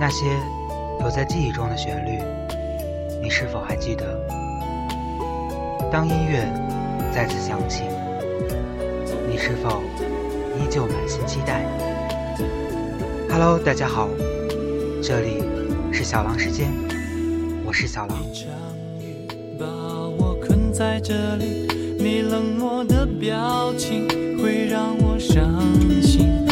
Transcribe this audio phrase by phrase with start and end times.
[0.00, 0.24] 那些
[0.98, 2.22] 留在记忆中的旋律，
[3.22, 4.18] 你是否还记得？
[5.92, 6.50] 当音乐
[7.12, 7.82] 再次响起，
[9.28, 9.82] 你是否
[10.56, 11.66] 依旧满心期待
[13.28, 14.08] ？Hello，大家好，
[15.02, 15.42] 这里
[15.92, 16.70] 是小狼时间，
[17.66, 18.16] 我是小狼。
[20.72, 24.08] 在这里，你冷漠的表情
[24.42, 25.60] 会让我伤
[26.00, 26.49] 心。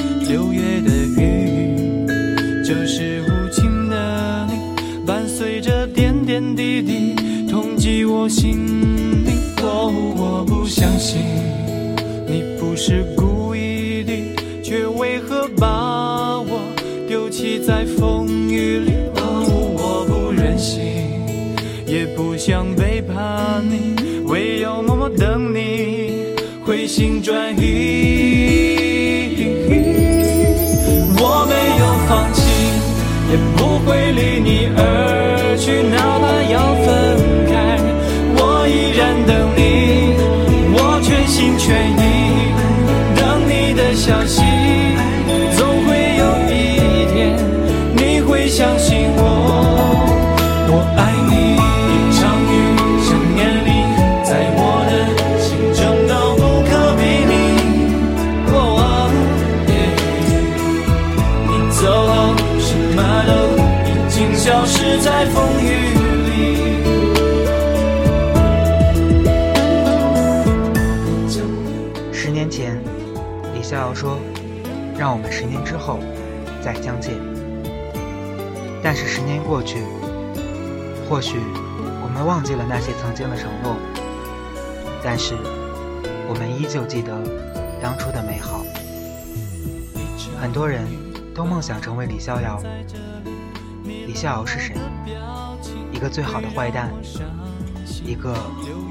[26.88, 27.66] 心转移。
[31.20, 32.40] 我没有放弃，
[33.30, 34.80] 也不会离你而
[35.58, 36.86] 去，哪怕要分
[37.46, 37.52] 开，
[38.38, 40.16] 我依然等你，
[40.72, 42.02] 我全心全意
[43.14, 44.47] 等你的消息。
[64.48, 65.68] 消失在风雨
[66.24, 66.32] 里。
[72.10, 72.82] 十年前，
[73.52, 74.18] 李逍遥说
[74.96, 76.00] ：“让我们十年之后
[76.62, 77.12] 再相见。”
[78.82, 79.82] 但是十年过去，
[81.10, 81.36] 或许
[82.02, 83.76] 我们忘记了那些曾经的承诺，
[85.04, 85.34] 但是
[86.26, 87.12] 我们依旧记得
[87.82, 88.64] 当初的美好。
[90.40, 90.86] 很多人
[91.34, 92.58] 都梦想成为李逍遥。
[94.08, 94.74] 李逍遥是谁？
[95.92, 96.90] 一个最好的坏蛋，
[98.02, 98.34] 一个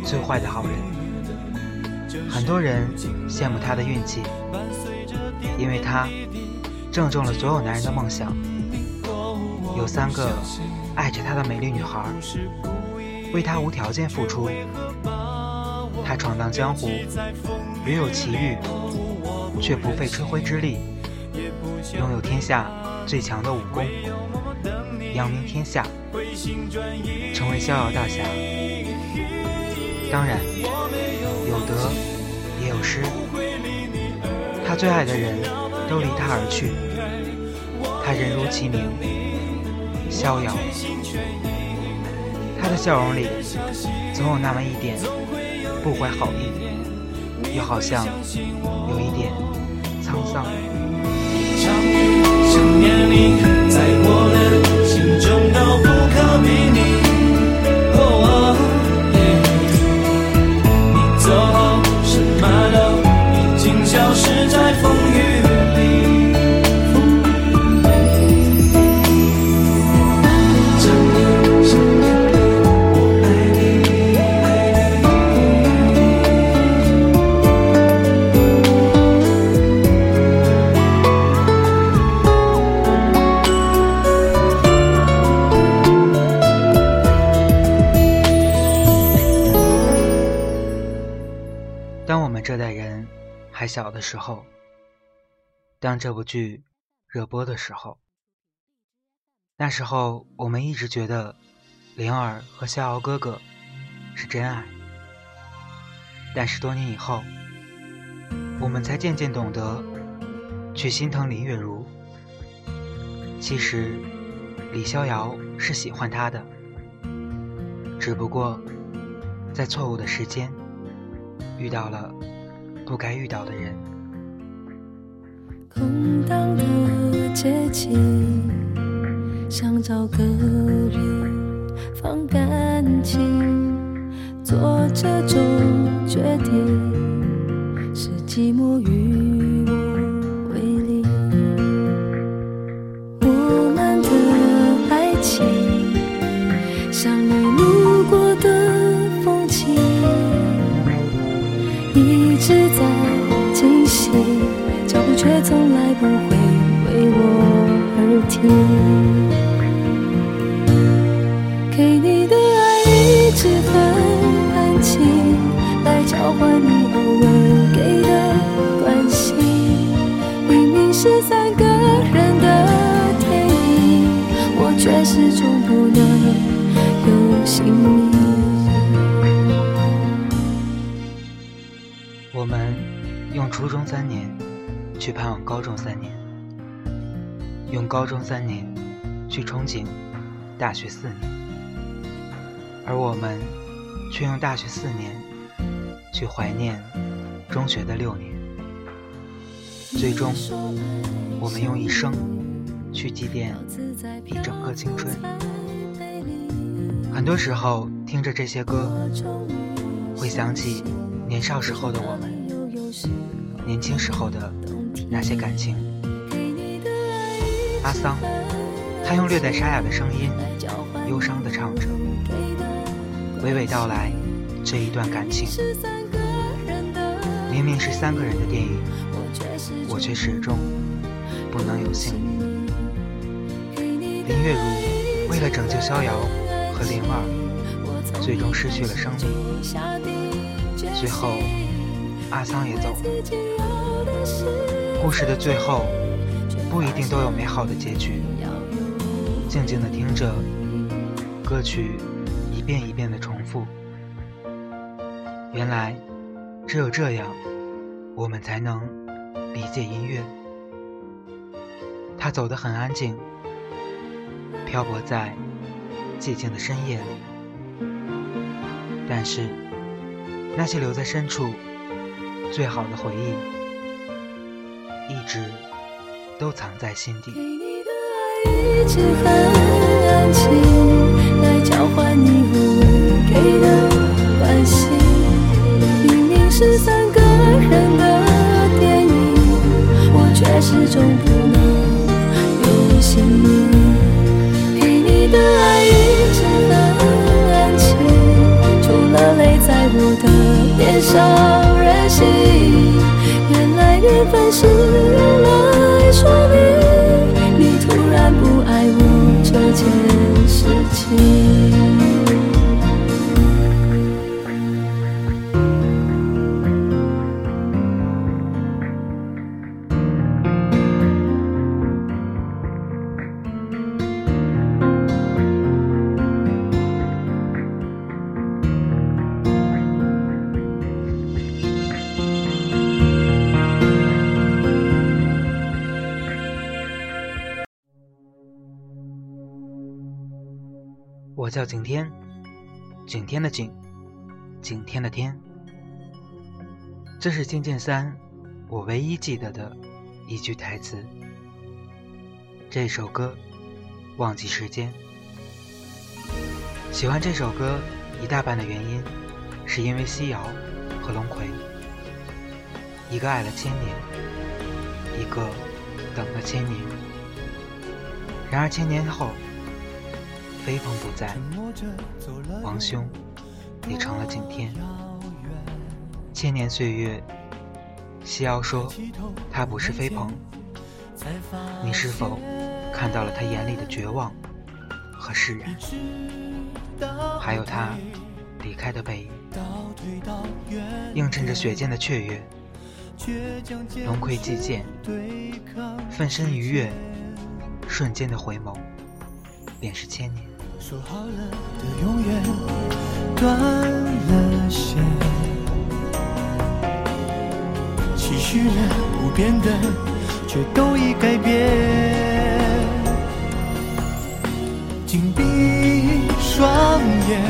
[0.05, 2.29] 最坏的好人。
[2.29, 2.87] 很多人
[3.27, 4.21] 羡慕他的运气，
[5.57, 6.07] 因为他
[6.91, 8.31] 正中了所有男人的梦想。
[9.75, 10.29] 有三个
[10.93, 12.05] 爱着他的美丽女孩，
[13.33, 14.51] 为他无条件付出。
[16.05, 16.91] 他闯荡江湖，
[17.83, 18.55] 屡有奇遇，
[19.59, 20.77] 却不费吹灰之力，
[21.97, 22.69] 拥有天下
[23.07, 23.85] 最强的武功，
[25.13, 25.81] 扬名天下，
[27.33, 28.21] 成为逍遥大侠。
[30.11, 30.37] 当然，
[31.47, 31.89] 有得
[32.61, 33.01] 也有失。
[34.67, 35.41] 他最爱的人
[35.89, 36.73] 都离他而去，
[38.05, 38.91] 他人如其名，
[40.09, 40.53] 逍遥。
[42.61, 43.25] 他的笑容里
[44.13, 44.97] 总有那么一点
[45.81, 48.05] 不怀好意，又好像
[48.89, 49.31] 有一点
[50.03, 50.45] 沧桑。
[93.67, 94.45] 小的时候，
[95.79, 96.63] 当这部剧
[97.07, 97.99] 热播的时候，
[99.57, 101.35] 那时候我们一直觉得
[101.95, 103.39] 灵儿和逍遥哥哥
[104.15, 104.63] 是真爱，
[106.35, 107.23] 但是多年以后，
[108.59, 109.83] 我们才渐渐懂得
[110.73, 111.85] 去心疼林月如。
[113.39, 113.99] 其实
[114.71, 116.43] 李逍遥是喜欢她的，
[117.99, 118.59] 只不过
[119.53, 120.51] 在错误的时间。
[121.59, 122.13] 遇到了
[122.87, 123.75] 不该遇到的人。
[125.69, 126.63] 空荡的
[127.33, 127.91] 街景，
[129.49, 133.19] 想找个人放感情，
[134.41, 135.37] 做这种
[136.07, 139.46] 决定是寂寞与
[158.43, 158.47] 而停。
[161.75, 163.71] 给你的爱一直很
[164.55, 164.99] 安静，
[165.83, 167.27] 来交换你偶尔
[167.73, 168.09] 给的
[168.83, 169.37] 关心。
[170.47, 172.45] 明明是三个人的
[173.19, 173.55] 电影，
[175.05, 175.99] 始终不能
[177.05, 178.11] 有姓名。
[182.33, 182.73] 我们
[183.33, 184.29] 用初中三年
[184.99, 186.11] 去盼望高中三年，
[187.71, 188.65] 用高中三年
[189.29, 189.85] 去憧憬
[190.57, 191.17] 大学四年，
[192.85, 193.37] 而我们
[194.11, 195.15] 却用大学四年
[196.13, 196.81] 去怀念
[197.49, 198.31] 中学的六年。
[199.97, 200.33] 最终，
[201.39, 202.13] 我们用一生
[202.93, 203.53] 去祭奠
[204.25, 205.13] 一整个青春。
[207.13, 208.91] 很多时候，听着这些歌，
[210.15, 210.83] 会想起
[211.27, 212.31] 年少时候的我们，
[213.65, 214.53] 年轻时候的
[215.09, 215.75] 那些感情。
[217.87, 218.17] 阿桑，
[219.05, 220.29] 他用略带沙哑的声音，
[221.09, 221.87] 忧伤地唱着，
[223.41, 224.11] 娓娓道来
[224.61, 225.47] 这一段感情。
[227.49, 228.77] 明明是三个人的电影。
[229.87, 230.57] 我却始终
[231.49, 232.13] 不能有幸。
[233.77, 236.11] 林月如为了拯救逍遥
[236.73, 237.23] 和灵儿，
[238.21, 239.29] 最终失去了生命。
[240.93, 241.29] 最后，
[242.31, 242.97] 阿桑也走了。
[245.01, 245.85] 故事的最后
[246.77, 248.21] 不一定都有美好的结局。
[249.49, 250.31] 静静的听着
[251.43, 251.97] 歌曲，
[252.53, 253.65] 一遍一遍的重复。
[255.51, 255.97] 原来，
[256.67, 257.25] 只有这样，
[258.15, 258.79] 我们才能。
[259.55, 260.21] 理解音乐，
[262.15, 263.17] 他走得很安静，
[264.67, 265.33] 漂泊在
[266.19, 267.87] 寂静的深夜里。
[269.09, 269.49] 但是，
[270.55, 271.49] 那些留在深处
[272.53, 273.33] 最好的回忆，
[275.11, 275.43] 一直
[276.39, 277.31] 都藏在心底。
[277.31, 279.25] 给你的爱一直很
[280.07, 280.41] 安静，
[281.41, 282.85] 来交换你偶尔
[283.27, 283.65] 给的
[284.39, 284.77] 关心。
[286.03, 288.03] 明明是三个人的
[288.79, 289.09] 电影，
[290.13, 290.15] 我。
[290.37, 291.57] 却始终不能
[292.61, 293.45] 有姓名。
[294.79, 295.89] 给你的爱一
[296.31, 296.37] 直
[296.69, 296.71] 很
[297.49, 297.85] 安静，
[298.83, 300.23] 除了泪在我的
[300.77, 301.09] 脸上
[301.81, 302.21] 任性。
[303.49, 305.47] 原来缘分是用来
[306.19, 310.16] 说明你突然不爱我这件
[341.47, 342.11] 我叫景天，
[343.07, 343.71] 景天的景，
[344.61, 345.39] 景天的天。
[347.21, 348.11] 这是《仙剑三》
[348.67, 349.73] 我唯一记得的
[350.27, 351.01] 一句台词。
[352.69, 353.33] 这首歌
[354.17, 354.93] 《忘记时间》，
[356.93, 357.79] 喜欢这首歌
[358.21, 359.01] 一大半的原因，
[359.65, 360.49] 是因为西瑶
[361.01, 361.47] 和龙葵，
[363.09, 363.95] 一个爱了千年，
[365.17, 365.49] 一个
[366.13, 366.77] 等了千年。
[368.51, 369.29] 然而千年后。
[370.67, 371.33] 飞鹏不在，
[372.61, 373.07] 王兄
[373.87, 374.75] 你成了景天。
[376.33, 377.23] 千年岁月，
[378.25, 378.91] 西瑶说
[379.49, 380.29] 他不是飞鹏，
[381.85, 382.37] 你是否
[382.93, 384.29] 看到了他眼里的绝望
[385.17, 385.73] 和释然？
[387.39, 387.95] 还有他
[388.61, 389.31] 离开的背影，
[391.15, 392.45] 映衬着雪剑的雀跃。
[394.05, 394.85] 龙葵祭剑，
[396.11, 396.91] 奋身一跃，
[397.87, 398.77] 瞬间的回眸，
[399.79, 400.45] 便是千年。
[400.79, 402.43] 说好了的永远
[403.35, 404.97] 断了线，
[408.15, 408.73] 期许了
[409.19, 409.67] 不变的，
[410.47, 411.67] 却都已改变。
[415.05, 415.41] 紧闭
[416.39, 417.41] 双眼，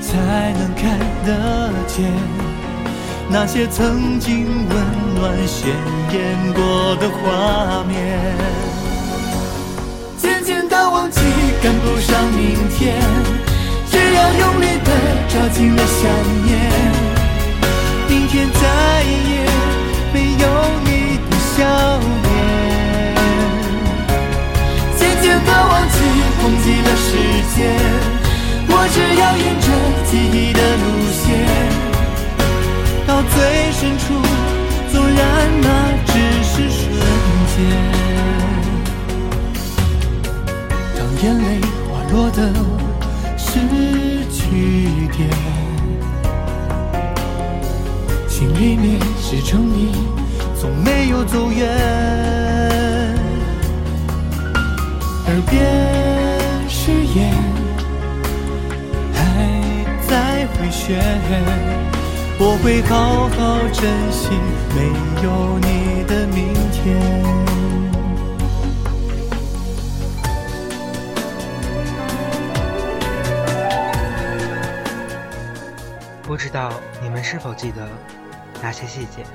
[0.00, 2.12] 才能看得见
[3.28, 5.70] 那些曾经温暖鲜
[6.12, 8.69] 艳过的画面。
[10.92, 11.20] 忘记
[11.62, 12.98] 赶不上明天，
[13.90, 14.90] 只要用力的
[15.28, 16.02] 抓紧了想
[16.44, 16.48] 念。
[18.08, 18.58] 明天再
[19.04, 19.46] 也
[20.12, 20.44] 没有
[20.84, 20.88] 你
[21.30, 21.56] 的笑
[22.24, 22.28] 脸。
[24.98, 25.96] 渐渐的忘记，
[26.42, 27.08] 忘记了时
[27.54, 27.58] 间，
[28.68, 29.66] 我只要沿着
[30.10, 31.24] 记忆的路线，
[33.06, 33.32] 到最
[33.72, 34.04] 深处，
[42.32, 42.52] 的
[43.36, 43.58] 失
[44.30, 45.28] 去点。
[48.28, 49.92] 心里面始终你
[50.58, 51.68] 从没有走远，
[55.26, 55.60] 耳边
[56.68, 57.32] 誓言
[59.12, 59.18] 还
[60.08, 60.98] 在回旋，
[62.38, 63.38] 我会好好
[63.72, 64.30] 珍惜
[64.74, 64.78] 没
[65.22, 67.19] 有你的明天。
[76.40, 77.86] 不知道你们是否记得
[78.62, 79.26] 那些细节？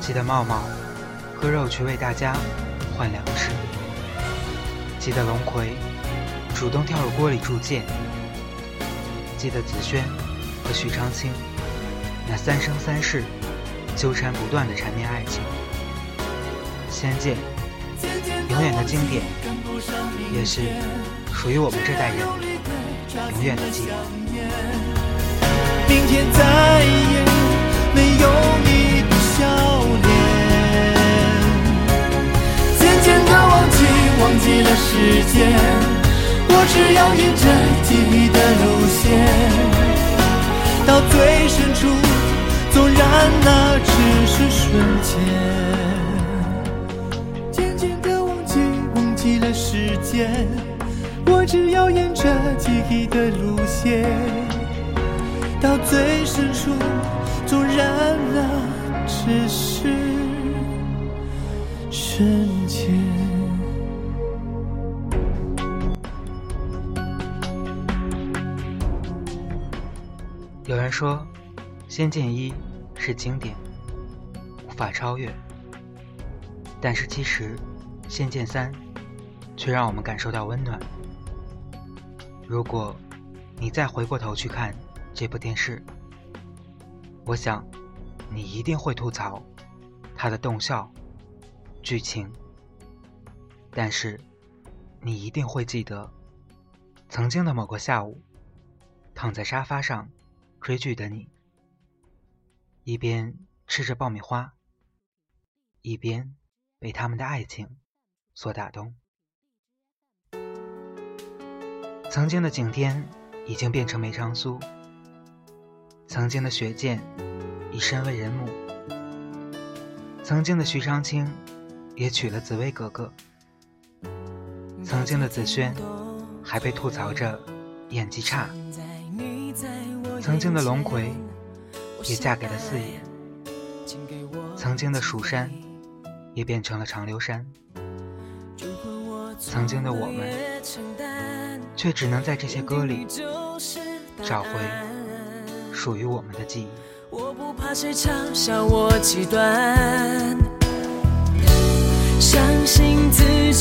[0.00, 0.62] 记得茂茂
[1.40, 2.32] 割肉去为大家
[2.96, 3.50] 换粮食，
[5.00, 5.74] 记得龙葵
[6.54, 7.82] 主动跳入锅里铸剑，
[9.36, 10.04] 记得紫萱
[10.62, 11.32] 和许长清
[12.28, 13.24] 那三生三世
[13.96, 15.42] 纠缠不断的缠绵爱情。
[16.88, 17.36] 仙剑
[18.48, 19.24] 永远的经典，
[20.32, 20.60] 也是
[21.34, 22.18] 属于我们这代人
[23.32, 24.17] 永远的记忆。
[26.08, 26.40] 天再
[26.82, 27.22] 也
[27.94, 28.24] 没有
[28.64, 29.44] 你的笑
[30.02, 30.10] 脸，
[32.78, 33.76] 渐渐的忘记，
[34.18, 34.88] 忘记了时
[35.30, 35.36] 间，
[36.48, 37.44] 我只要沿着
[37.84, 38.98] 记忆的路线，
[40.86, 41.80] 到最深处，
[42.72, 42.98] 纵然
[43.44, 43.46] 那
[43.84, 43.90] 只
[44.26, 44.64] 是瞬
[45.02, 45.10] 间。
[47.52, 48.58] 渐渐的忘记，
[48.94, 50.48] 忘记了时间，
[51.26, 52.24] 我只要沿着
[52.58, 54.08] 记忆的路线。
[55.60, 56.70] 到最深处，
[57.44, 59.88] 纵然那只是
[61.90, 62.88] 瞬间。
[70.64, 71.26] 有人说，
[71.88, 72.52] 《仙剑一》
[72.94, 73.56] 是经典，
[74.68, 75.34] 无法超越。
[76.80, 77.56] 但是其实，
[78.08, 78.72] 《仙剑三》
[79.56, 80.78] 却让我们感受到温暖。
[82.46, 82.94] 如果
[83.58, 84.72] 你再回过头去看，
[85.18, 85.84] 这部电视，
[87.26, 87.68] 我想
[88.30, 89.42] 你一定会吐槽
[90.14, 90.88] 它的动效、
[91.82, 92.32] 剧情，
[93.72, 94.20] 但是
[95.00, 96.08] 你一定会记得
[97.08, 98.22] 曾经的某个下午，
[99.12, 100.08] 躺在沙发上
[100.60, 101.28] 追剧的你，
[102.84, 104.54] 一边吃着爆米花，
[105.82, 106.36] 一边
[106.78, 107.76] 被他们的爱情
[108.34, 108.94] 所打动。
[112.08, 113.08] 曾经的景天
[113.48, 114.60] 已经变成梅长苏。
[116.08, 116.98] 曾经的雪见
[117.70, 118.48] 已身为人母，
[120.24, 121.30] 曾经的徐长卿
[121.94, 123.12] 也娶了紫薇格格，
[124.82, 125.74] 曾经的紫萱
[126.42, 127.38] 还被吐槽着
[127.90, 128.48] 演技差，
[130.22, 131.12] 曾经的龙葵
[132.04, 133.02] 也嫁给了四爷，
[134.56, 135.52] 曾经的蜀山
[136.32, 137.46] 也变成了长留山，
[139.38, 140.26] 曾经的我们
[141.76, 143.06] 却只能在这些歌里
[144.24, 144.87] 找回。
[145.78, 146.66] 属于我们的记忆。
[147.08, 150.36] 我不怕谁嘲笑我极端，
[152.20, 153.22] 相信自
[153.54, 153.57] 己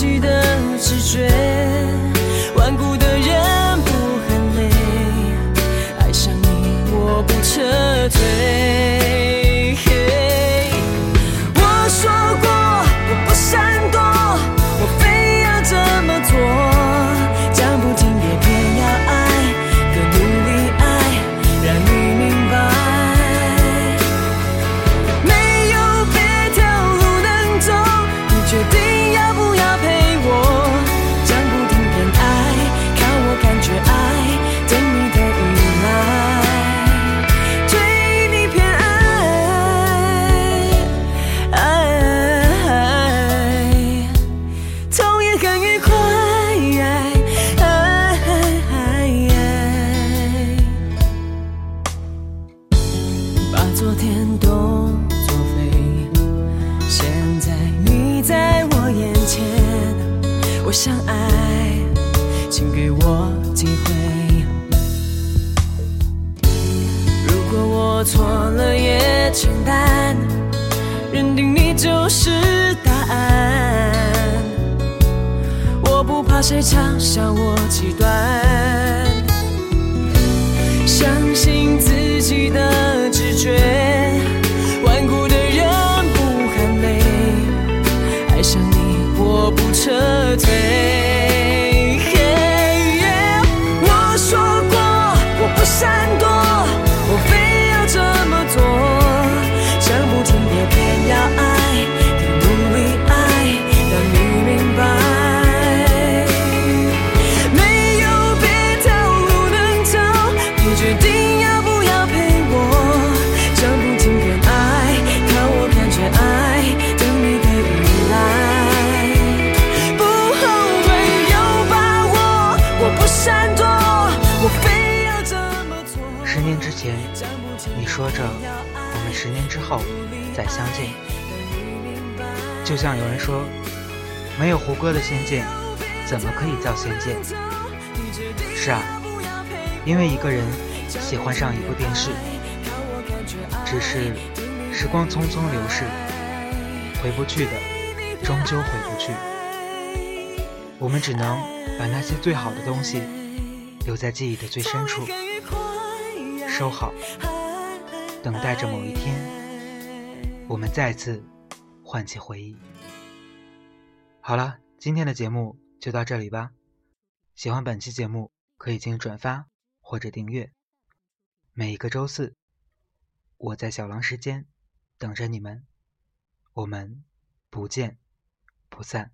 [60.80, 61.74] 相爱
[62.52, 63.96] 请给我机会。
[67.28, 70.16] 如果我错了也承担
[71.12, 72.30] 认定你就是
[72.84, 73.92] 答案。
[75.86, 78.08] 我不怕谁嘲笑我极端
[80.86, 84.07] 相信自己的直觉。
[127.76, 129.82] 你说着，我们十年之后
[130.36, 130.94] 再相见。
[132.64, 133.44] 就像有人说，
[134.40, 135.46] 没有胡歌的《仙剑》，
[136.06, 137.16] 怎么可以叫《仙剑》？
[138.56, 138.84] 是啊，
[139.86, 140.44] 因为一个人
[140.88, 142.12] 喜欢上一部电视，
[143.66, 144.14] 只是
[144.74, 145.86] 时光匆匆流逝，
[147.02, 147.52] 回不去的，
[148.24, 149.12] 终究回不去。
[150.80, 151.38] 我们只能
[151.80, 153.02] 把那些最好的东西
[153.86, 155.08] 留在记忆的最深处，
[156.48, 156.94] 收好，
[158.28, 159.16] 等待着某一天，
[160.50, 161.24] 我们再次
[161.82, 162.58] 唤起回忆。
[164.20, 166.52] 好了，今天的节目就到这里吧。
[167.36, 169.48] 喜欢本期节目，可以进行转发
[169.80, 170.52] 或者订阅。
[171.54, 172.36] 每一个周四，
[173.38, 174.46] 我在小狼时间
[174.98, 175.66] 等着你们，
[176.52, 177.06] 我们
[177.50, 177.98] 不见
[178.68, 179.14] 不散。